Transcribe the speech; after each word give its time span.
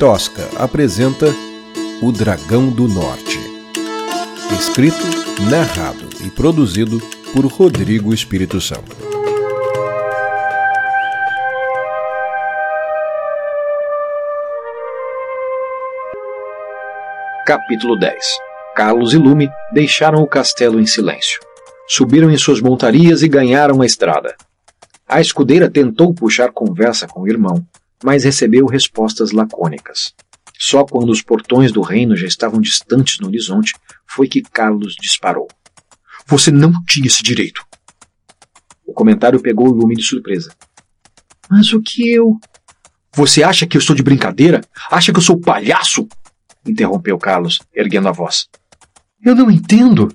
Tosca 0.00 0.48
apresenta 0.56 1.26
O 2.00 2.10
Dragão 2.10 2.70
do 2.70 2.88
Norte. 2.88 3.38
Escrito, 4.58 4.96
narrado 5.50 6.08
e 6.24 6.30
produzido 6.30 6.98
por 7.34 7.44
Rodrigo 7.44 8.14
Espírito 8.14 8.62
Santo. 8.62 8.96
Capítulo 17.46 17.98
10 17.98 18.24
Carlos 18.74 19.12
e 19.12 19.18
Lume 19.18 19.50
deixaram 19.70 20.22
o 20.22 20.26
castelo 20.26 20.80
em 20.80 20.86
silêncio. 20.86 21.38
Subiram 21.86 22.30
em 22.30 22.38
suas 22.38 22.62
montarias 22.62 23.22
e 23.22 23.28
ganharam 23.28 23.82
a 23.82 23.84
estrada. 23.84 24.34
A 25.06 25.20
escudeira 25.20 25.68
tentou 25.68 26.14
puxar 26.14 26.52
conversa 26.52 27.06
com 27.06 27.20
o 27.20 27.28
irmão, 27.28 27.62
mas 28.02 28.24
recebeu 28.24 28.66
respostas 28.66 29.32
lacônicas. 29.32 30.14
Só 30.58 30.84
quando 30.84 31.10
os 31.10 31.22
portões 31.22 31.72
do 31.72 31.80
reino 31.80 32.16
já 32.16 32.26
estavam 32.26 32.60
distantes 32.60 33.18
no 33.18 33.28
horizonte 33.28 33.74
foi 34.06 34.28
que 34.28 34.42
Carlos 34.42 34.94
disparou. 35.00 35.48
Você 36.26 36.50
não 36.50 36.72
tinha 36.84 37.06
esse 37.06 37.22
direito. 37.22 37.64
O 38.86 38.92
comentário 38.92 39.40
pegou 39.40 39.68
o 39.68 39.72
lume 39.72 39.96
de 39.96 40.02
surpresa. 40.02 40.52
Mas 41.50 41.72
o 41.72 41.80
que 41.80 42.10
eu. 42.10 42.38
Você 43.14 43.42
acha 43.42 43.66
que 43.66 43.76
eu 43.76 43.80
estou 43.80 43.96
de 43.96 44.02
brincadeira? 44.02 44.60
Acha 44.90 45.12
que 45.12 45.18
eu 45.18 45.22
sou 45.22 45.40
palhaço? 45.40 46.06
interrompeu 46.66 47.18
Carlos, 47.18 47.60
erguendo 47.74 48.08
a 48.08 48.12
voz. 48.12 48.46
Eu 49.24 49.34
não 49.34 49.50
entendo. 49.50 50.14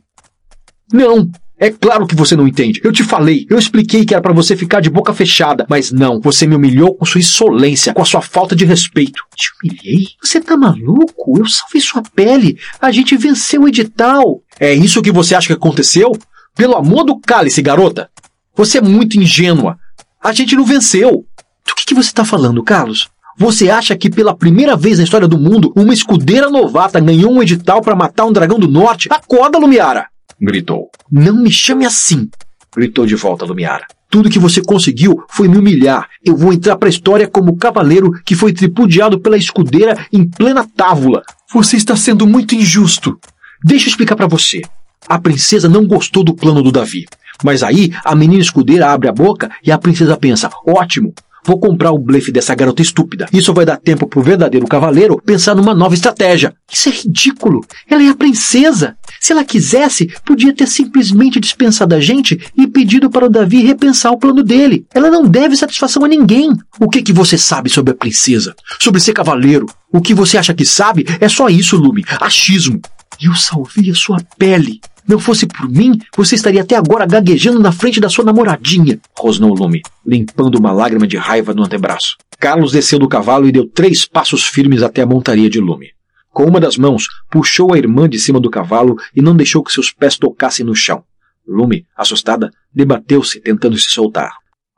Não, 0.92 1.30
é 1.58 1.70
claro 1.70 2.06
que 2.06 2.16
você 2.16 2.36
não 2.36 2.48
entende. 2.48 2.82
Eu 2.84 2.92
te 2.92 3.04
falei, 3.04 3.46
eu 3.50 3.58
expliquei 3.58 4.06
que 4.06 4.14
era 4.14 4.22
para 4.22 4.34
você 4.34 4.58
ficar 4.58 4.82
de 4.82 4.90
boca 4.90 5.14
fechada, 5.14 5.66
mas 5.70 5.92
não, 5.92 6.20
você 6.20 6.46
me 6.46 6.56
humilhou 6.56 6.94
com 6.94 7.06
sua 7.06 7.20
insolência, 7.20 7.94
com 7.94 8.02
a 8.02 8.06
sua 8.06 8.22
falta 8.22 8.56
de 8.56 8.66
respeito. 8.66 9.24
Te 9.36 9.50
humilhei? 9.64 10.08
Você 10.22 10.42
tá 10.42 10.58
maluco? 10.58 11.40
Eu 11.40 11.48
salvei 11.48 11.82
sua 11.82 12.04
pele. 12.14 12.58
A 12.82 12.92
gente 12.92 13.16
venceu 13.16 13.62
o 13.62 13.68
edital. 13.70 14.42
É 14.60 14.74
isso 14.74 15.02
que 15.02 15.12
você 15.12 15.34
acha 15.34 15.48
que 15.48 15.54
aconteceu? 15.54 16.12
Pelo 16.56 16.76
amor 16.76 17.06
do 17.06 17.20
cálice, 17.20 17.62
garota! 17.62 18.10
Você 18.56 18.80
é 18.80 18.82
muito 18.82 19.18
ingênua. 19.18 19.78
A 20.22 20.34
gente 20.34 20.56
não 20.56 20.66
venceu. 20.66 21.26
Do 21.66 21.76
que, 21.76 21.86
que 21.86 21.96
você 21.96 22.12
tá 22.12 22.26
falando, 22.26 22.64
Carlos? 22.64 23.10
Você 23.38 23.70
acha 23.70 23.96
que 23.98 24.10
pela 24.10 24.36
primeira 24.36 24.76
vez 24.78 24.98
na 24.98 25.04
história 25.04 25.28
do 25.28 25.38
mundo, 25.38 25.74
uma 25.76 25.94
escudeira 25.94 26.50
novata 26.50 27.00
ganhou 27.00 27.32
um 27.32 27.42
edital 27.42 27.82
para 27.82 27.96
matar 27.96 28.26
um 28.26 28.32
dragão 28.32 28.60
do 28.60 28.68
norte? 28.68 29.10
Acorda, 29.12 29.58
Lumiara! 29.58 30.08
Gritou. 30.40 30.90
Não 31.12 31.36
me 31.36 31.52
chame 31.52 31.86
assim! 31.86 32.30
gritou 32.76 33.06
de 33.06 33.16
volta 33.16 33.46
Lumiara. 33.46 33.86
Tudo 34.10 34.30
que 34.30 34.40
você 34.40 34.62
conseguiu 34.62 35.24
foi 35.30 35.48
me 35.48 35.58
humilhar. 35.58 36.08
Eu 36.24 36.36
vou 36.36 36.54
entrar 36.54 36.76
para 36.76 36.88
a 36.88 36.90
história 36.90 37.28
como 37.28 37.52
o 37.52 37.58
cavaleiro 37.58 38.12
que 38.26 38.36
foi 38.36 38.54
tripudiado 38.54 39.20
pela 39.20 39.38
escudeira 39.38 40.06
em 40.12 40.28
plena 40.28 40.68
tábula. 40.76 41.24
Você 41.54 41.78
está 41.78 41.96
sendo 41.96 42.28
muito 42.28 42.54
injusto. 42.54 43.18
Deixa 43.64 43.86
eu 43.86 43.90
explicar 43.90 44.16
para 44.16 44.28
você. 44.28 44.62
A 45.08 45.20
princesa 45.20 45.70
não 45.70 45.88
gostou 45.88 46.24
do 46.24 46.36
plano 46.36 46.62
do 46.62 46.72
Davi. 46.72 47.06
Mas 47.44 47.64
aí 47.64 47.92
a 48.04 48.16
menina 48.16 48.42
escudeira 48.42 48.92
abre 48.92 49.10
a 49.10 49.14
boca 49.14 49.52
e 49.64 49.72
a 49.72 49.78
princesa 49.78 50.18
pensa: 50.18 50.50
ótimo, 50.66 51.14
Vou 51.46 51.60
comprar 51.60 51.92
o 51.92 52.00
blefe 52.00 52.32
dessa 52.32 52.56
garota 52.56 52.82
estúpida. 52.82 53.28
Isso 53.32 53.54
vai 53.54 53.66
dar 53.66 53.78
tempo 53.78 54.08
pro 54.08 54.24
verdadeiro 54.24 54.66
cavaleiro 54.66 55.22
pensar 55.24 55.54
numa 55.54 55.76
nova 55.76 55.94
estratégia. 55.94 56.56
Isso 56.72 56.90
é 56.90 56.92
ridículo. 56.92 57.64
Ela 57.88 58.02
é 58.02 58.10
a 58.10 58.16
princesa. 58.16 58.98
Se 59.22 59.32
ela 59.32 59.46
quisesse, 59.46 60.08
podia 60.26 60.54
ter 60.56 60.68
simplesmente 60.68 61.40
dispensado 61.40 61.94
a 61.94 62.00
gente 62.00 62.40
e 62.58 62.66
pedido 62.66 63.12
para 63.12 63.28
o 63.28 63.30
Davi 63.30 63.62
repensar 63.62 64.12
o 64.12 64.18
plano 64.18 64.42
dele. 64.42 64.88
Ela 64.94 65.12
não 65.12 65.24
deve 65.24 65.56
satisfação 65.56 66.04
a 66.04 66.08
ninguém. 66.08 66.50
O 66.80 66.90
que 66.90 67.04
que 67.04 67.14
você 67.14 67.38
sabe 67.38 67.70
sobre 67.70 67.92
a 67.92 67.96
princesa? 67.96 68.56
Sobre 68.80 69.00
ser 69.00 69.14
cavaleiro? 69.14 69.68
O 69.94 70.02
que 70.02 70.16
você 70.16 70.40
acha 70.40 70.54
que 70.54 70.66
sabe 70.66 71.06
é 71.22 71.30
só 71.30 71.48
isso, 71.48 71.78
Lume. 71.78 72.04
Achismo. 72.20 72.82
Eu 73.22 73.36
salvei 73.36 73.92
a 73.92 73.96
sua 73.96 74.18
pele. 74.38 74.82
Não 75.08 75.20
fosse 75.20 75.46
por 75.46 75.70
mim, 75.70 76.00
você 76.18 76.36
estaria 76.36 76.62
até 76.62 76.76
agora 76.76 77.06
gaguejando 77.06 77.60
na 77.60 77.72
frente 77.72 78.00
da 78.00 78.10
sua 78.10 78.26
namoradinha, 78.26 79.00
rosnou 79.16 79.54
Lume, 79.54 79.82
limpando 80.06 80.56
uma 80.56 80.72
lágrima 80.72 81.06
de 81.06 81.16
raiva 81.16 81.54
no 81.54 81.64
antebraço. 81.64 82.18
Carlos 82.40 82.72
desceu 82.72 82.98
do 82.98 83.08
cavalo 83.08 83.48
e 83.48 83.52
deu 83.52 83.68
três 83.68 84.06
passos 84.06 84.46
firmes 84.46 84.82
até 84.82 85.04
a 85.04 85.06
montaria 85.06 85.50
de 85.50 85.60
Lume. 85.60 85.92
Com 86.34 86.46
uma 86.46 86.60
das 86.60 86.76
mãos, 86.76 87.08
puxou 87.30 87.74
a 87.74 87.78
irmã 87.78 88.10
de 88.10 88.20
cima 88.20 88.40
do 88.40 88.50
cavalo 88.50 88.98
e 89.16 89.22
não 89.22 89.36
deixou 89.36 89.64
que 89.64 89.72
seus 89.72 89.92
pés 89.92 90.18
tocassem 90.18 90.66
no 90.66 90.76
chão. 90.76 91.04
Lume, 91.48 91.86
assustada, 91.96 92.52
debateu-se, 92.74 93.40
tentando 93.40 93.78
se 93.78 93.90
soltar. 93.90 94.34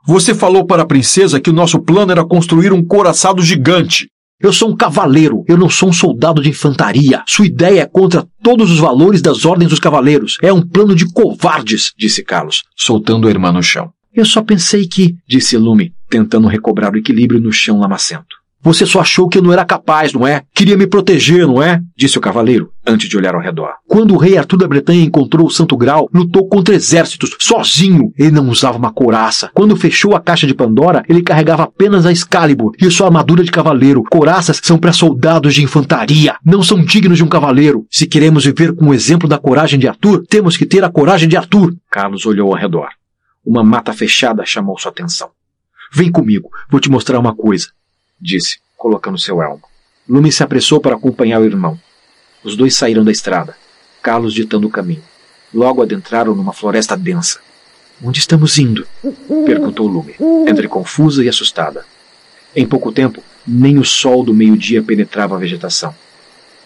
Você 0.06 0.34
falou 0.34 0.64
para 0.64 0.82
a 0.82 0.86
princesa 0.86 1.40
que 1.40 1.50
o 1.50 1.52
nosso 1.52 1.80
plano 1.80 2.12
era 2.12 2.24
construir 2.24 2.72
um 2.72 2.84
coraçado 2.84 3.42
gigante. 3.42 4.08
Eu 4.40 4.52
sou 4.52 4.70
um 4.70 4.76
cavaleiro, 4.76 5.44
eu 5.48 5.56
não 5.56 5.68
sou 5.68 5.88
um 5.88 5.92
soldado 5.92 6.40
de 6.40 6.50
infantaria. 6.50 7.24
Sua 7.26 7.44
ideia 7.44 7.80
é 7.80 7.86
contra 7.86 8.24
todos 8.40 8.70
os 8.70 8.78
valores 8.78 9.20
das 9.20 9.44
ordens 9.44 9.70
dos 9.70 9.80
cavaleiros. 9.80 10.38
É 10.40 10.52
um 10.52 10.62
plano 10.62 10.94
de 10.94 11.12
covardes, 11.12 11.92
disse 11.98 12.22
Carlos, 12.22 12.62
soltando 12.76 13.26
a 13.26 13.30
irmã 13.30 13.50
no 13.50 13.64
chão. 13.64 13.90
Eu 14.14 14.24
só 14.24 14.40
pensei 14.40 14.86
que, 14.86 15.16
disse 15.26 15.56
Lume, 15.56 15.92
tentando 16.08 16.46
recobrar 16.46 16.94
o 16.94 16.96
equilíbrio 16.96 17.40
no 17.40 17.50
chão 17.50 17.80
lamacento. 17.80 18.37
Você 18.60 18.84
só 18.84 19.00
achou 19.00 19.28
que 19.28 19.38
eu 19.38 19.42
não 19.42 19.52
era 19.52 19.64
capaz, 19.64 20.12
não 20.12 20.26
é? 20.26 20.42
Queria 20.52 20.76
me 20.76 20.86
proteger, 20.86 21.46
não 21.46 21.62
é? 21.62 21.80
Disse 21.96 22.18
o 22.18 22.20
cavaleiro, 22.20 22.72
antes 22.84 23.08
de 23.08 23.16
olhar 23.16 23.34
ao 23.34 23.40
redor. 23.40 23.74
Quando 23.86 24.14
o 24.14 24.18
rei 24.18 24.36
Arthur 24.36 24.56
da 24.56 24.66
Bretanha 24.66 25.04
encontrou 25.04 25.46
o 25.46 25.50
Santo 25.50 25.76
Grau, 25.76 26.08
lutou 26.12 26.48
contra 26.48 26.74
exércitos, 26.74 27.36
sozinho. 27.38 28.12
Ele 28.18 28.32
não 28.32 28.48
usava 28.48 28.76
uma 28.76 28.92
couraça. 28.92 29.50
Quando 29.54 29.76
fechou 29.76 30.16
a 30.16 30.20
caixa 30.20 30.46
de 30.46 30.54
Pandora, 30.54 31.04
ele 31.08 31.22
carregava 31.22 31.62
apenas 31.62 32.04
a 32.04 32.10
Excalibur 32.10 32.72
e 32.80 32.90
sua 32.90 33.06
armadura 33.06 33.44
de 33.44 33.50
cavaleiro. 33.52 34.02
Couraças 34.10 34.60
são 34.62 34.76
para 34.76 34.92
soldados 34.92 35.54
de 35.54 35.62
infantaria. 35.62 36.34
Não 36.44 36.62
são 36.62 36.84
dignos 36.84 37.18
de 37.18 37.24
um 37.24 37.28
cavaleiro. 37.28 37.86
Se 37.88 38.06
queremos 38.06 38.44
viver 38.44 38.74
com 38.74 38.86
o 38.86 38.94
exemplo 38.94 39.28
da 39.28 39.38
coragem 39.38 39.78
de 39.78 39.86
Arthur, 39.86 40.24
temos 40.28 40.56
que 40.56 40.66
ter 40.66 40.82
a 40.82 40.90
coragem 40.90 41.28
de 41.28 41.36
Arthur. 41.36 41.76
Carlos 41.90 42.26
olhou 42.26 42.52
ao 42.52 42.58
redor. 42.58 42.88
Uma 43.46 43.62
mata 43.62 43.92
fechada 43.92 44.44
chamou 44.44 44.76
sua 44.78 44.90
atenção. 44.90 45.30
Vem 45.92 46.10
comigo, 46.10 46.50
vou 46.68 46.80
te 46.80 46.90
mostrar 46.90 47.18
uma 47.18 47.34
coisa 47.34 47.68
disse, 48.20 48.58
colocando 48.76 49.18
seu 49.18 49.42
elmo. 49.42 49.62
Lume 50.08 50.32
se 50.32 50.42
apressou 50.42 50.80
para 50.80 50.96
acompanhar 50.96 51.40
o 51.40 51.44
irmão. 51.44 51.78
Os 52.42 52.56
dois 52.56 52.74
saíram 52.74 53.04
da 53.04 53.12
estrada, 53.12 53.56
Carlos 54.02 54.32
ditando 54.32 54.66
o 54.66 54.70
caminho. 54.70 55.02
Logo 55.52 55.82
adentraram 55.82 56.34
numa 56.34 56.52
floresta 56.52 56.96
densa. 56.96 57.40
Onde 58.02 58.20
estamos 58.20 58.58
indo? 58.58 58.86
perguntou 59.44 59.86
Lume, 59.86 60.14
entre 60.46 60.68
confusa 60.68 61.24
e 61.24 61.28
assustada. 61.28 61.84
Em 62.54 62.66
pouco 62.66 62.92
tempo, 62.92 63.22
nem 63.46 63.78
o 63.78 63.84
sol 63.84 64.22
do 64.22 64.32
meio-dia 64.32 64.82
penetrava 64.82 65.34
a 65.36 65.38
vegetação. 65.38 65.94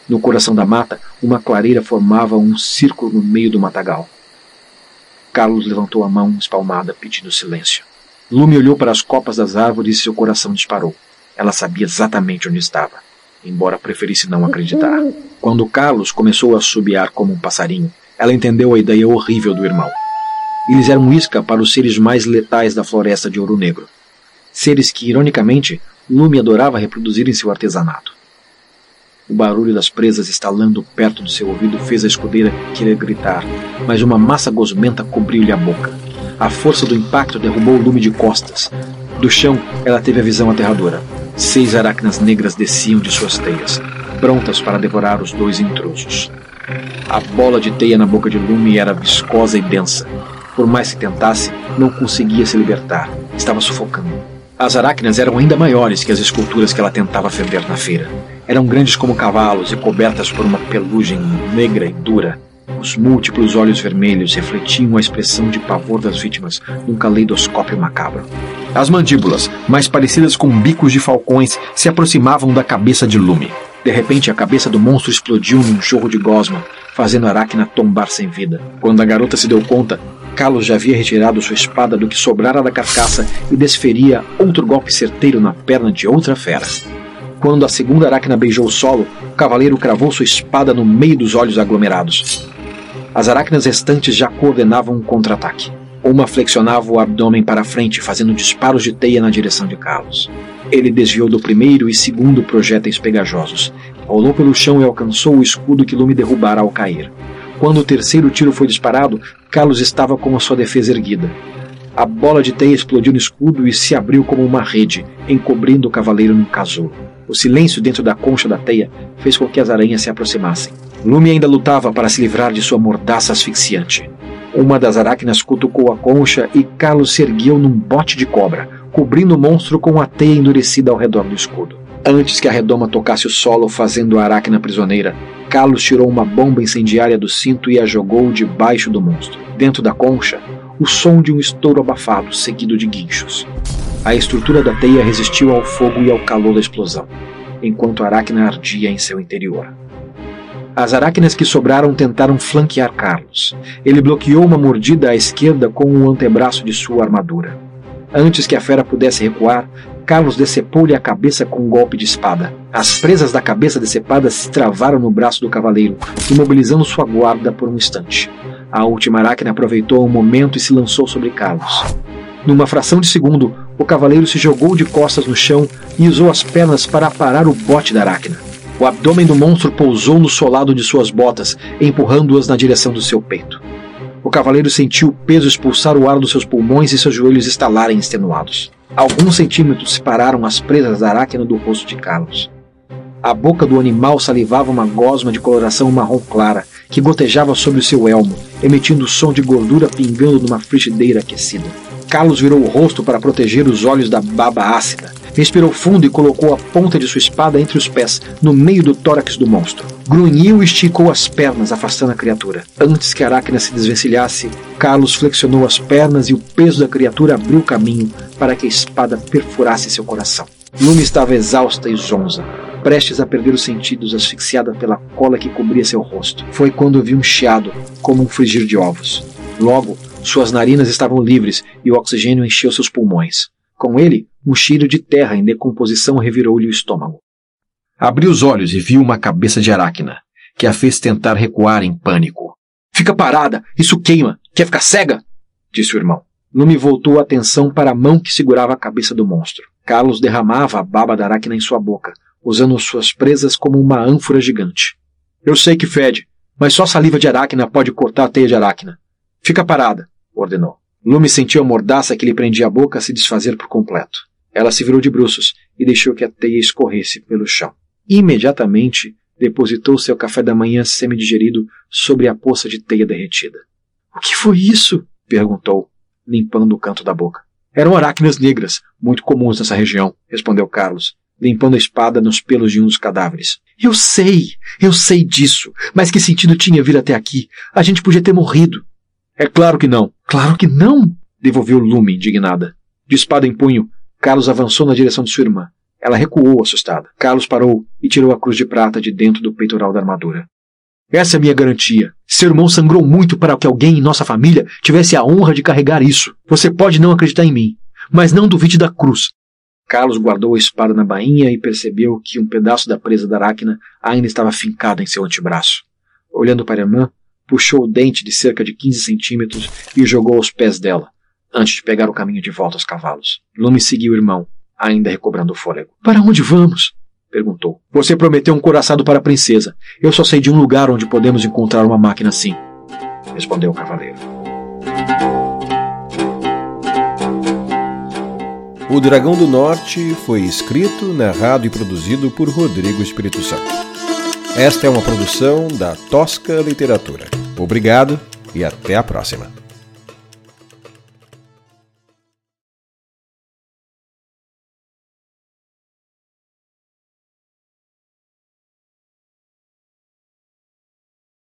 No 0.09 0.21
coração 0.21 0.55
da 0.55 0.65
mata, 0.65 1.01
uma 1.23 1.41
clareira 1.41 1.83
formava 1.83 2.37
um 2.37 2.57
círculo 2.57 3.13
no 3.13 3.23
meio 3.23 3.51
do 3.51 3.59
matagal. 3.59 4.09
Carlos 5.33 5.67
levantou 5.67 6.05
a 6.05 6.09
mão 6.09 6.37
espalmada, 6.39 6.93
pedindo 6.93 7.33
silêncio. 7.33 7.85
Lume 8.31 8.57
olhou 8.57 8.77
para 8.77 8.91
as 8.91 9.01
copas 9.01 9.37
das 9.37 9.57
árvores 9.57 9.97
e 9.97 10.03
seu 10.03 10.13
coração 10.13 10.53
disparou. 10.53 10.95
Ela 11.37 11.53
sabia 11.53 11.85
exatamente 11.85 12.49
onde 12.49 12.59
estava, 12.59 12.97
embora 13.45 13.79
preferisse 13.79 14.29
não 14.29 14.45
acreditar. 14.45 14.99
Quando 15.41 15.67
Carlos 15.67 16.13
começou 16.13 16.55
a 16.55 16.59
assobiar 16.59 17.11
como 17.11 17.33
um 17.33 17.39
passarinho, 17.39 17.93
ela 18.19 18.33
entendeu 18.33 18.75
a 18.75 18.79
ideia 18.79 19.09
horrível 19.09 19.55
do 19.55 19.65
irmão. 19.65 19.91
Eles 20.71 20.89
eram 20.89 21.13
isca 21.13 21.43
para 21.43 21.61
os 21.61 21.73
seres 21.73 21.99
mais 21.99 22.25
letais 22.25 22.75
da 22.75 22.85
floresta 22.85 23.29
de 23.29 23.41
Ouro 23.41 23.57
Negro. 23.57 23.89
Seres 24.53 24.93
que, 24.93 25.09
ironicamente, 25.09 25.81
Lume 26.09 26.39
adorava 26.39 26.79
reproduzir 26.79 27.29
em 27.29 27.33
seu 27.33 27.51
artesanato. 27.51 28.13
O 29.29 29.35
barulho 29.35 29.73
das 29.73 29.89
presas 29.89 30.29
estalando 30.29 30.83
perto 30.95 31.23
do 31.23 31.31
seu 31.31 31.49
ouvido 31.49 31.79
fez 31.79 32.05
a 32.05 32.07
escudeira 32.07 32.53
querer 32.75 32.97
gritar, 32.97 33.45
mas 33.87 34.03
uma 34.03 34.19
massa 34.19 34.51
gosmenta 34.51 35.03
cobriu-lhe 35.03 35.51
a 35.51 35.57
boca. 35.57 35.93
A 36.39 36.51
força 36.51 36.85
do 36.85 36.95
impacto 36.95 37.39
derrubou 37.39 37.75
o 37.75 37.83
lume 37.83 38.01
de 38.01 38.11
costas. 38.11 38.71
Do 39.21 39.31
chão, 39.31 39.59
ela 39.85 40.01
teve 40.01 40.21
a 40.21 40.25
visão 40.25 40.51
aterradora. 40.51 41.03
Seis 41.37 41.75
aracnas 41.75 42.21
negras 42.21 42.55
desciam 42.55 43.01
de 43.01 43.11
suas 43.11 43.39
teias, 43.39 43.81
prontas 44.21 44.61
para 44.61 44.79
devorar 44.79 45.23
os 45.23 45.33
dois 45.33 45.61
intrusos. 45.61 46.31
A 47.09 47.21
bola 47.21 47.61
de 47.61 47.71
teia 47.73 47.99
na 47.99 48.07
boca 48.07 48.31
de 48.31 48.39
Lume 48.39 48.79
era 48.79 48.93
viscosa 48.93 49.59
e 49.59 49.63
densa. 49.63 50.07
Por 50.55 50.67
mais 50.67 50.93
que 50.93 51.01
tentasse, 51.01 51.51
não 51.79 51.91
conseguia 51.91 52.45
se 52.45 52.57
libertar. 52.57 53.09
Estava 53.37 53.61
sufocando. 53.61 54.11
As 54.59 54.77
aracnas 54.77 55.19
eram 55.19 55.39
ainda 55.39 55.57
maiores 55.57 56.05
que 56.05 56.13
as 56.13 56.21
esculturas 56.21 56.73
que 56.73 56.81
ela 56.81 56.91
tentava 56.91 57.31
fender 57.31 57.69
na 57.69 57.77
feira. 57.77 58.09
Eram 58.47 58.67
grandes 58.67 58.95
como 58.95 59.15
cavalos 59.15 59.73
e 59.73 59.77
cobertas 59.77 60.31
por 60.31 60.45
uma 60.45 60.59
pelugem 60.59 61.19
negra 61.53 61.87
e 61.87 61.93
dura. 61.93 62.39
Os 62.83 62.97
múltiplos 62.97 63.55
olhos 63.55 63.79
vermelhos 63.79 64.35
refletiam 64.35 64.97
a 64.97 65.01
expressão 65.01 65.49
de 65.49 65.61
pavor 65.61 66.01
das 66.01 66.21
vítimas 66.21 66.61
num 66.85 66.97
caleidoscópio 66.97 67.79
macabro. 67.79 68.25
As 68.75 68.91
mandíbulas, 68.91 69.49
mais 69.69 69.87
parecidas 69.87 70.35
com 70.35 70.49
bicos 70.49 70.91
de 70.91 70.99
falcões, 70.99 71.57
se 71.77 71.89
aproximavam 71.89 72.53
da 72.53 72.65
cabeça 72.65 73.07
de 73.07 73.19
Lume. 73.19 73.53
De 73.85 73.93
repente, 73.93 74.33
a 74.33 74.35
cabeça 74.35 74.69
do 74.69 74.81
monstro 74.81 75.13
explodiu 75.13 75.59
num 75.59 75.81
chorro 75.81 76.09
de 76.09 76.19
gosma, 76.19 76.65
fazendo 76.93 77.29
Aracna 77.29 77.67
tombar 77.67 78.09
sem 78.09 78.29
vida. 78.29 78.61
Quando 78.81 79.01
a 79.01 79.05
garota 79.05 79.37
se 79.37 79.47
deu 79.47 79.63
conta, 79.63 80.01
Carlos 80.35 80.67
já 80.67 80.75
havia 80.75 80.97
retirado 80.97 81.41
sua 81.41 81.55
espada 81.55 81.97
do 81.97 82.09
que 82.09 82.19
sobrara 82.19 82.65
da 82.65 82.71
carcaça 82.73 83.25
e 83.49 83.55
desferia 83.55 84.25
outro 84.41 84.67
golpe 84.67 84.93
certeiro 84.93 85.41
na 85.41 85.53
perna 85.53 85.93
de 85.93 86.09
outra 86.09 86.35
fera. 86.35 86.67
Quando 87.39 87.65
a 87.65 87.69
segunda 87.69 88.07
aracna 88.07 88.37
beijou 88.37 88.67
o 88.67 88.73
solo, 88.73 89.07
o 89.23 89.35
cavaleiro 89.37 89.77
cravou 89.77 90.11
sua 90.11 90.25
espada 90.25 90.75
no 90.75 90.85
meio 90.85 91.17
dos 91.17 91.37
olhos 91.37 91.59
aglomerados. 91.59 92.51
As 93.15 93.29
aracnas 93.29 93.65
restantes 93.65 94.15
já 94.15 94.29
coordenavam 94.29 94.97
um 94.97 95.03
contra-ataque. 95.03 95.71
Uma 96.03 96.27
flexionava 96.27 96.91
o 96.91 96.99
abdômen 96.99 97.43
para 97.43 97.63
frente, 97.63 98.01
fazendo 98.01 98.35
disparos 98.35 98.83
de 98.83 98.93
teia 98.93 99.23
na 99.23 99.31
direção 99.31 99.67
de 99.67 99.77
Carlos. 99.77 100.31
Ele 100.71 100.91
desviou 100.91 101.29
do 101.29 101.39
primeiro 101.39 101.89
e 101.89 101.95
segundo 101.95 102.43
projéteis 102.43 102.99
pegajosos, 102.99 103.73
rolou 104.07 104.35
pelo 104.35 104.55
chão 104.55 104.81
e 104.81 104.85
alcançou 104.85 105.37
o 105.37 105.43
escudo 105.43 105.85
que 105.85 105.95
Lume 105.95 106.15
derrubara 106.15 106.61
ao 106.61 106.71
cair. 106.71 107.13
Quando 107.59 107.79
o 107.79 107.85
terceiro 107.85 108.31
tiro 108.31 108.51
foi 108.51 108.67
disparado, 108.67 109.21
Carlos 109.51 109.81
estava 109.81 110.17
com 110.17 110.35
a 110.35 110.41
sua 110.41 110.57
defesa 110.57 110.91
erguida. 110.91 111.31
A 111.95 112.05
bola 112.05 112.43
de 112.43 112.53
teia 112.53 112.75
explodiu 112.75 113.13
no 113.13 113.19
escudo 113.19 113.69
e 113.69 113.73
se 113.73 113.95
abriu 113.95 114.25
como 114.25 114.45
uma 114.45 114.63
rede, 114.63 115.05
encobrindo 115.29 115.87
o 115.87 115.91
cavaleiro 115.91 116.35
num 116.35 116.45
casulo. 116.45 116.91
O 117.29 117.35
silêncio 117.35 117.81
dentro 117.81 118.03
da 118.03 118.15
concha 118.15 118.49
da 118.49 118.59
teia 118.59 118.91
fez 119.19 119.37
com 119.37 119.47
que 119.47 119.61
as 119.61 119.71
aranhas 119.71 120.03
se 120.03 120.11
aproximassem. 120.11 120.73
Lume 121.05 121.31
ainda 121.31 121.49
lutava 121.49 121.93
para 121.93 122.09
se 122.09 122.21
livrar 122.21 122.53
de 122.53 122.63
sua 122.63 122.79
mordaça 122.79 123.33
asfixiante. 123.33 124.09
Uma 124.55 124.79
das 124.79 124.97
aracnas 124.97 125.43
cutucou 125.43 125.93
a 125.93 125.97
concha 125.97 126.49
e 126.55 126.63
Carlos 126.63 127.13
se 127.13 127.23
ergueu 127.23 127.59
num 127.59 127.71
bote 127.71 128.17
de 128.17 128.25
cobra, 128.25 128.69
cobrindo 128.93 129.35
o 129.35 129.39
monstro 129.39 129.81
com 129.81 130.01
a 130.01 130.07
teia 130.07 130.37
endurecida 130.37 130.93
ao 130.93 130.97
redor 130.97 131.25
do 131.25 131.35
escudo. 131.35 131.77
Antes 132.05 132.39
que 132.39 132.47
a 132.47 132.53
redoma 132.53 132.87
tocasse 132.87 133.27
o 133.27 133.31
solo, 133.31 133.69
fazendo 133.69 134.19
a 134.19 134.25
aracna 134.25 134.61
prisioneira, 134.61 135.15
Carlos 135.49 135.83
tirou 135.83 136.09
uma 136.09 136.25
bomba 136.25 136.63
incendiária 136.63 137.19
do 137.19 137.29
cinto 137.29 137.71
e 137.71 137.81
a 137.81 137.87
jogou 137.87 138.31
debaixo 138.31 138.91
do 138.91 139.01
monstro. 139.01 139.41
Dentro 139.57 139.83
da 139.83 139.93
concha, 139.93 140.41
o 140.79 140.87
som 140.87 141.21
de 141.21 141.33
um 141.33 141.39
estouro 141.39 141.81
abafado, 141.81 142.35
seguido 142.35 142.77
de 142.77 142.87
guinchos. 142.87 143.47
A 144.05 144.15
estrutura 144.15 144.63
da 144.63 144.75
teia 144.75 145.03
resistiu 145.03 145.55
ao 145.55 145.65
fogo 145.65 146.01
e 146.01 146.11
ao 146.11 146.19
calor 146.21 146.55
da 146.55 146.61
explosão, 146.61 147.07
enquanto 147.63 148.03
a 148.03 148.07
aracna 148.07 148.47
ardia 148.47 148.91
em 148.91 148.99
seu 148.99 149.21
interior. 149.21 149.73
As 150.75 150.95
aracnas 150.95 151.35
que 151.35 151.45
sobraram 151.45 151.93
tentaram 151.93 152.39
flanquear 152.39 152.91
Carlos. 152.93 153.55
Ele 153.85 154.01
bloqueou 154.01 154.43
uma 154.43 154.57
mordida 154.57 155.11
à 155.11 155.15
esquerda 155.15 155.69
com 155.69 155.85
o 155.85 156.11
antebraço 156.11 156.65
de 156.65 156.73
sua 156.73 157.05
armadura. 157.05 157.59
Antes 158.15 158.47
que 158.47 158.57
a 158.57 158.61
fera 158.61 158.83
pudesse 158.83 159.23
recuar, 159.23 159.69
Carlos 160.07 160.35
decepou-lhe 160.35 160.95
a 160.95 161.01
cabeça 161.01 161.45
com 161.45 161.63
um 161.63 161.69
golpe 161.69 161.97
de 161.97 162.05
espada. 162.05 162.55
As 162.73 162.99
presas 162.99 163.33
da 163.33 163.41
cabeça 163.41 163.79
decepada 163.79 164.31
se 164.31 164.51
travaram 164.51 164.99
no 164.99 165.11
braço 165.11 165.43
do 165.43 165.51
cavaleiro, 165.51 165.97
imobilizando 166.31 166.85
sua 166.85 167.05
guarda 167.05 167.53
por 167.53 167.69
um 167.69 167.77
instante. 167.77 168.31
A 168.71 168.85
última 168.85 169.19
aracna 169.19 169.51
aproveitou 169.51 170.05
o 170.05 170.09
momento 170.09 170.57
e 170.57 170.61
se 170.61 170.73
lançou 170.73 171.07
sobre 171.07 171.31
Carlos. 171.31 171.95
Numa 172.47 172.67
fração 172.67 172.99
de 172.99 173.07
segundo, 173.07 173.55
o 173.79 173.85
cavaleiro 173.85 174.27
se 174.27 174.39
jogou 174.39 174.75
de 174.75 174.87
costas 174.87 175.27
no 175.27 175.37
chão 175.37 175.69
e 175.99 176.09
usou 176.09 176.31
as 176.31 176.43
pernas 176.43 176.87
para 176.87 177.07
aparar 177.07 177.47
o 177.47 177.55
bote 177.55 177.93
da 177.93 178.01
aracna. 178.01 178.52
O 178.83 178.87
abdômen 178.89 179.25
do 179.25 179.37
monstro 179.37 179.71
pousou 179.71 180.19
no 180.19 180.29
solado 180.29 180.75
de 180.75 180.83
suas 180.83 181.09
botas, 181.09 181.57
empurrando-as 181.81 182.49
na 182.49 182.57
direção 182.57 182.93
do 182.93 183.01
seu 183.01 183.23
peito. 183.23 183.63
O 184.25 184.29
cavaleiro 184.29 184.69
sentiu 184.69 185.11
o 185.11 185.13
peso 185.13 185.47
expulsar 185.47 185.97
o 185.97 186.11
ar 186.11 186.19
dos 186.19 186.33
seus 186.33 186.45
pulmões 186.45 186.93
e 186.93 186.99
seus 186.99 187.15
joelhos 187.15 187.47
estalarem 187.47 187.97
extenuados. 187.97 188.73
Alguns 188.97 189.37
centímetros 189.37 189.93
separaram 189.93 190.45
as 190.45 190.59
presas 190.59 190.99
da 190.99 191.11
aracna 191.11 191.45
do 191.45 191.55
rosto 191.59 191.87
de 191.87 191.95
Carlos. 191.95 192.51
A 193.23 193.33
boca 193.33 193.65
do 193.65 193.79
animal 193.79 194.19
salivava 194.19 194.73
uma 194.73 194.85
gosma 194.85 195.31
de 195.31 195.39
coloração 195.39 195.89
marrom 195.93 196.19
clara 196.19 196.65
que 196.91 197.01
gotejava 197.01 197.55
sobre 197.55 197.79
o 197.79 197.85
seu 197.85 198.09
elmo, 198.09 198.35
emitindo 198.61 199.07
som 199.07 199.33
de 199.33 199.43
gordura 199.43 199.89
pingando 199.89 200.41
numa 200.41 200.59
frigideira 200.59 201.21
aquecida. 201.21 201.67
Carlos 202.11 202.41
virou 202.41 202.59
o 202.59 202.67
rosto 202.67 203.05
para 203.05 203.21
proteger 203.21 203.69
os 203.69 203.85
olhos 203.85 204.11
da 204.11 204.21
baba 204.21 204.77
ácida. 204.77 205.22
Respirou 205.35 205.73
fundo 205.73 206.07
e 206.07 206.11
colocou 206.11 206.53
a 206.55 206.57
ponta 206.57 206.99
de 206.99 207.09
sua 207.09 207.19
espada 207.19 207.61
entre 207.61 207.79
os 207.79 207.89
pés, 207.89 208.21
no 208.41 208.53
meio 208.53 208.83
do 208.83 208.95
tórax 208.95 209.37
do 209.37 209.47
monstro. 209.47 209.87
Grunhiu 210.09 210.63
e 210.63 210.65
esticou 210.65 211.11
as 211.11 211.27
pernas, 211.29 211.73
afastando 211.73 212.13
a 212.13 212.17
criatura. 212.17 212.65
Antes 212.79 213.15
que 213.15 213.25
a 213.25 213.27
aracna 213.29 213.59
se 213.59 213.73
desvencilhasse, 213.73 214.51
Carlos 214.79 215.15
flexionou 215.15 215.65
as 215.65 215.79
pernas 215.79 216.29
e 216.29 216.35
o 216.35 216.39
peso 216.39 216.81
da 216.81 216.89
criatura 216.89 217.35
abriu 217.35 217.63
caminho 217.63 218.11
para 218.39 218.55
que 218.55 218.67
a 218.67 218.69
espada 218.69 219.17
perfurasse 219.17 219.91
seu 219.91 220.05
coração. 220.05 220.47
Lume 220.81 221.03
estava 221.03 221.35
exausta 221.35 221.89
e 221.89 221.97
zonza, 221.97 222.43
prestes 222.83 223.21
a 223.21 223.27
perder 223.27 223.55
os 223.55 223.63
sentidos, 223.63 224.15
asfixiada 224.15 224.73
pela 224.73 224.97
cola 225.15 225.39
que 225.39 225.49
cobria 225.49 225.85
seu 225.85 226.01
rosto. 226.01 226.45
Foi 226.51 226.71
quando 226.71 227.03
viu 227.03 227.17
um 227.17 227.23
chiado, 227.23 227.73
como 228.01 228.23
um 228.23 228.29
frigir 228.29 228.67
de 228.67 228.77
ovos. 228.77 229.25
Logo, 229.61 229.97
suas 230.23 230.51
narinas 230.51 230.89
estavam 230.89 231.23
livres 231.23 231.63
e 231.85 231.93
o 231.93 231.95
oxigênio 231.95 232.45
encheu 232.45 232.73
seus 232.73 232.89
pulmões. 232.89 233.49
Com 233.77 233.99
ele, 233.99 234.27
um 234.47 234.55
cheiro 234.55 234.89
de 234.89 234.99
terra 234.99 235.37
em 235.37 235.45
decomposição 235.45 236.17
revirou-lhe 236.19 236.67
o 236.67 236.71
estômago. 236.71 237.21
Abriu 237.99 238.31
os 238.31 238.43
olhos 238.43 238.73
e 238.73 238.81
viu 238.81 239.01
uma 239.01 239.19
cabeça 239.19 239.61
de 239.61 239.71
aracna, 239.71 240.19
que 240.57 240.67
a 240.67 240.73
fez 240.73 240.99
tentar 240.99 241.35
recuar 241.35 241.83
em 241.83 241.97
pânico. 241.97 242.57
Fica 242.93 243.15
parada! 243.15 243.63
Isso 243.79 244.01
queima! 244.01 244.39
Quer 244.55 244.67
ficar 244.67 244.81
cega? 244.81 245.23
disse 245.73 245.97
o 245.97 245.99
irmão. 245.99 246.23
Lume 246.55 246.77
voltou 246.77 247.19
a 247.19 247.23
atenção 247.23 247.73
para 247.73 247.93
a 247.93 247.95
mão 247.95 248.19
que 248.19 248.33
segurava 248.33 248.73
a 248.73 248.77
cabeça 248.77 249.15
do 249.15 249.27
monstro. 249.27 249.65
Carlos 249.87 250.21
derramava 250.21 250.79
a 250.79 250.83
baba 250.83 251.17
da 251.17 251.25
aracna 251.25 251.55
em 251.55 251.61
sua 251.61 251.81
boca, 251.81 252.13
usando 252.43 252.79
suas 252.79 253.13
presas 253.13 253.57
como 253.57 253.81
uma 253.81 254.01
ânfora 254.01 254.41
gigante. 254.41 254.97
Eu 255.45 255.57
sei 255.57 255.77
que 255.77 255.87
fede, 255.87 256.29
mas 256.59 256.75
só 256.75 256.85
saliva 256.85 257.19
de 257.19 257.27
aracna 257.27 257.67
pode 257.67 257.91
cortar 257.93 258.25
a 258.25 258.29
teia 258.29 258.47
de 258.47 258.55
aracna. 258.55 258.99
Fica 259.41 259.65
parada 259.65 260.09
ordenou. 260.35 260.77
Lume 261.05 261.29
sentiu 261.29 261.63
a 261.63 261.65
mordaça 261.65 262.17
que 262.17 262.25
lhe 262.25 262.35
prendia 262.35 262.67
a 262.67 262.71
boca 262.71 263.01
se 263.01 263.13
desfazer 263.13 263.57
por 263.57 263.69
completo. 263.69 264.19
Ela 264.53 264.71
se 264.71 264.85
virou 264.85 265.01
de 265.01 265.11
bruços 265.11 265.55
e 265.79 265.85
deixou 265.85 266.15
que 266.15 266.25
a 266.25 266.31
teia 266.31 266.59
escorresse 266.59 267.21
pelo 267.21 267.47
chão. 267.47 267.73
Imediatamente 268.09 269.17
depositou 269.39 269.99
seu 269.99 270.15
café 270.17 270.43
da 270.43 270.55
manhã 270.55 270.85
semi-digerido 270.85 271.67
sobre 271.89 272.29
a 272.29 272.35
poça 272.35 272.69
de 272.69 272.81
teia 272.81 273.07
derretida. 273.07 273.59
O 274.15 274.21
que 274.21 274.37
foi 274.37 274.59
isso? 274.59 275.07
perguntou, 275.27 275.91
limpando 276.27 276.75
o 276.75 276.79
canto 276.79 277.03
da 277.03 277.15
boca. 277.15 277.41
Eram 277.75 277.97
aracnas 277.97 278.39
negras, 278.39 278.83
muito 279.01 279.23
comuns 279.23 279.59
nessa 279.59 279.75
região, 279.75 280.15
respondeu 280.29 280.69
Carlos, 280.69 281.17
limpando 281.41 281.75
a 281.75 281.79
espada 281.79 282.21
nos 282.21 282.41
pelos 282.41 282.71
de 282.71 282.81
um 282.81 282.85
dos 282.85 282.99
cadáveres. 282.99 283.59
Eu 283.83 283.95
sei, 283.95 284.51
eu 284.79 284.93
sei 284.93 285.25
disso, 285.25 285.73
mas 285.95 286.11
que 286.11 286.21
sentido 286.21 286.55
tinha 286.55 286.83
vir 286.83 286.97
até 286.97 287.15
aqui? 287.15 287.49
A 287.75 287.83
gente 287.83 288.03
podia 288.03 288.23
ter 288.23 288.33
morrido. 288.33 288.85
É 289.37 289.47
claro 289.47 289.79
que 289.79 289.89
não. 289.89 290.13
Claro 290.27 290.57
que 290.57 290.67
não! 290.67 291.11
devolveu 291.41 291.79
Lume, 291.79 292.15
indignada. 292.15 292.77
De 293.09 293.17
espada 293.17 293.47
em 293.47 293.55
punho, 293.55 293.89
Carlos 294.23 294.49
avançou 294.49 294.87
na 294.87 294.95
direção 294.95 295.25
de 295.25 295.33
sua 295.33 295.43
irmã. 295.43 295.67
Ela 296.01 296.17
recuou, 296.17 296.63
assustada. 296.63 297.09
Carlos 297.19 297.45
parou 297.45 297.85
e 298.01 298.09
tirou 298.09 298.31
a 298.31 298.39
cruz 298.39 298.57
de 298.57 298.65
prata 298.65 299.01
de 299.01 299.11
dentro 299.11 299.43
do 299.43 299.53
peitoral 299.53 299.93
da 299.93 299.99
armadura. 299.99 300.47
Essa 301.11 301.37
é 301.37 301.41
minha 301.41 301.53
garantia. 301.53 302.13
Seu 302.25 302.49
irmão 302.49 302.69
sangrou 302.69 303.05
muito 303.05 303.37
para 303.37 303.57
que 303.57 303.67
alguém 303.67 303.99
em 303.99 304.01
nossa 304.01 304.25
família 304.25 304.65
tivesse 304.81 305.17
a 305.17 305.25
honra 305.25 305.53
de 305.53 305.61
carregar 305.61 306.03
isso. 306.03 306.37
Você 306.49 306.71
pode 306.71 307.01
não 307.01 307.11
acreditar 307.11 307.45
em 307.45 307.53
mim, 307.53 307.77
mas 308.13 308.33
não 308.33 308.47
duvide 308.47 308.79
da 308.79 308.89
cruz. 308.89 309.31
Carlos 309.89 310.19
guardou 310.19 310.55
a 310.55 310.59
espada 310.59 310.95
na 310.95 311.05
bainha 311.05 311.51
e 311.51 311.59
percebeu 311.59 312.21
que 312.25 312.39
um 312.39 312.47
pedaço 312.47 312.89
da 312.89 312.97
presa 312.97 313.27
da 313.27 313.37
aracna 313.37 313.77
ainda 314.01 314.29
estava 314.29 314.53
fincado 314.53 315.03
em 315.03 315.07
seu 315.07 315.25
antebraço. 315.25 315.83
Olhando 316.33 316.65
para 316.65 316.81
a 316.81 316.85
irmã, 316.85 317.11
puxou 317.45 317.85
o 317.85 317.89
dente 317.89 318.25
de 318.25 318.31
cerca 318.31 318.63
de 318.63 318.73
15 318.73 319.01
centímetros 319.01 319.69
e 319.97 320.03
o 320.03 320.07
jogou 320.07 320.37
aos 320.37 320.53
pés 320.53 320.79
dela, 320.79 321.09
antes 321.55 321.75
de 321.75 321.83
pegar 321.83 322.09
o 322.09 322.15
caminho 322.15 322.43
de 322.43 322.51
volta 322.51 322.77
aos 322.77 322.85
cavalos. 322.85 323.41
Lume 323.57 323.81
seguiu 323.81 324.13
o 324.13 324.17
irmão, 324.17 324.47
ainda 324.79 325.11
recobrando 325.11 325.53
o 325.53 325.57
fôlego. 325.57 325.91
Para 326.03 326.21
onde 326.21 326.43
vamos? 326.43 326.95
perguntou. 327.31 327.81
Você 327.91 328.15
prometeu 328.15 328.55
um 328.55 328.61
coraçado 328.61 329.03
para 329.03 329.19
a 329.19 329.23
princesa. 329.23 329.75
Eu 330.01 330.13
só 330.13 330.23
sei 330.23 330.39
de 330.39 330.51
um 330.51 330.57
lugar 330.57 330.91
onde 330.91 331.07
podemos 331.07 331.45
encontrar 331.45 331.87
uma 331.87 331.97
máquina 331.97 332.29
assim, 332.29 332.55
respondeu 333.35 333.71
o 333.71 333.75
cavaleiro. 333.75 334.17
O 338.91 339.01
Dragão 339.01 339.35
do 339.35 339.47
Norte 339.47 340.15
foi 340.27 340.43
escrito, 340.43 341.15
narrado 341.15 341.67
e 341.67 341.71
produzido 341.71 342.31
por 342.31 342.51
Rodrigo 342.51 343.03
Espírito 343.03 343.41
Santo. 343.41 343.63
Esta 344.55 344.87
é 344.87 344.91
uma 344.91 345.01
produção 345.01 345.67
da 345.67 345.97
Tosca 345.97 346.61
Literatura. 346.61 347.27
Obrigado 347.59 348.21
e 348.55 348.63
até 348.63 348.95
a 348.95 349.03
próxima. 349.03 349.62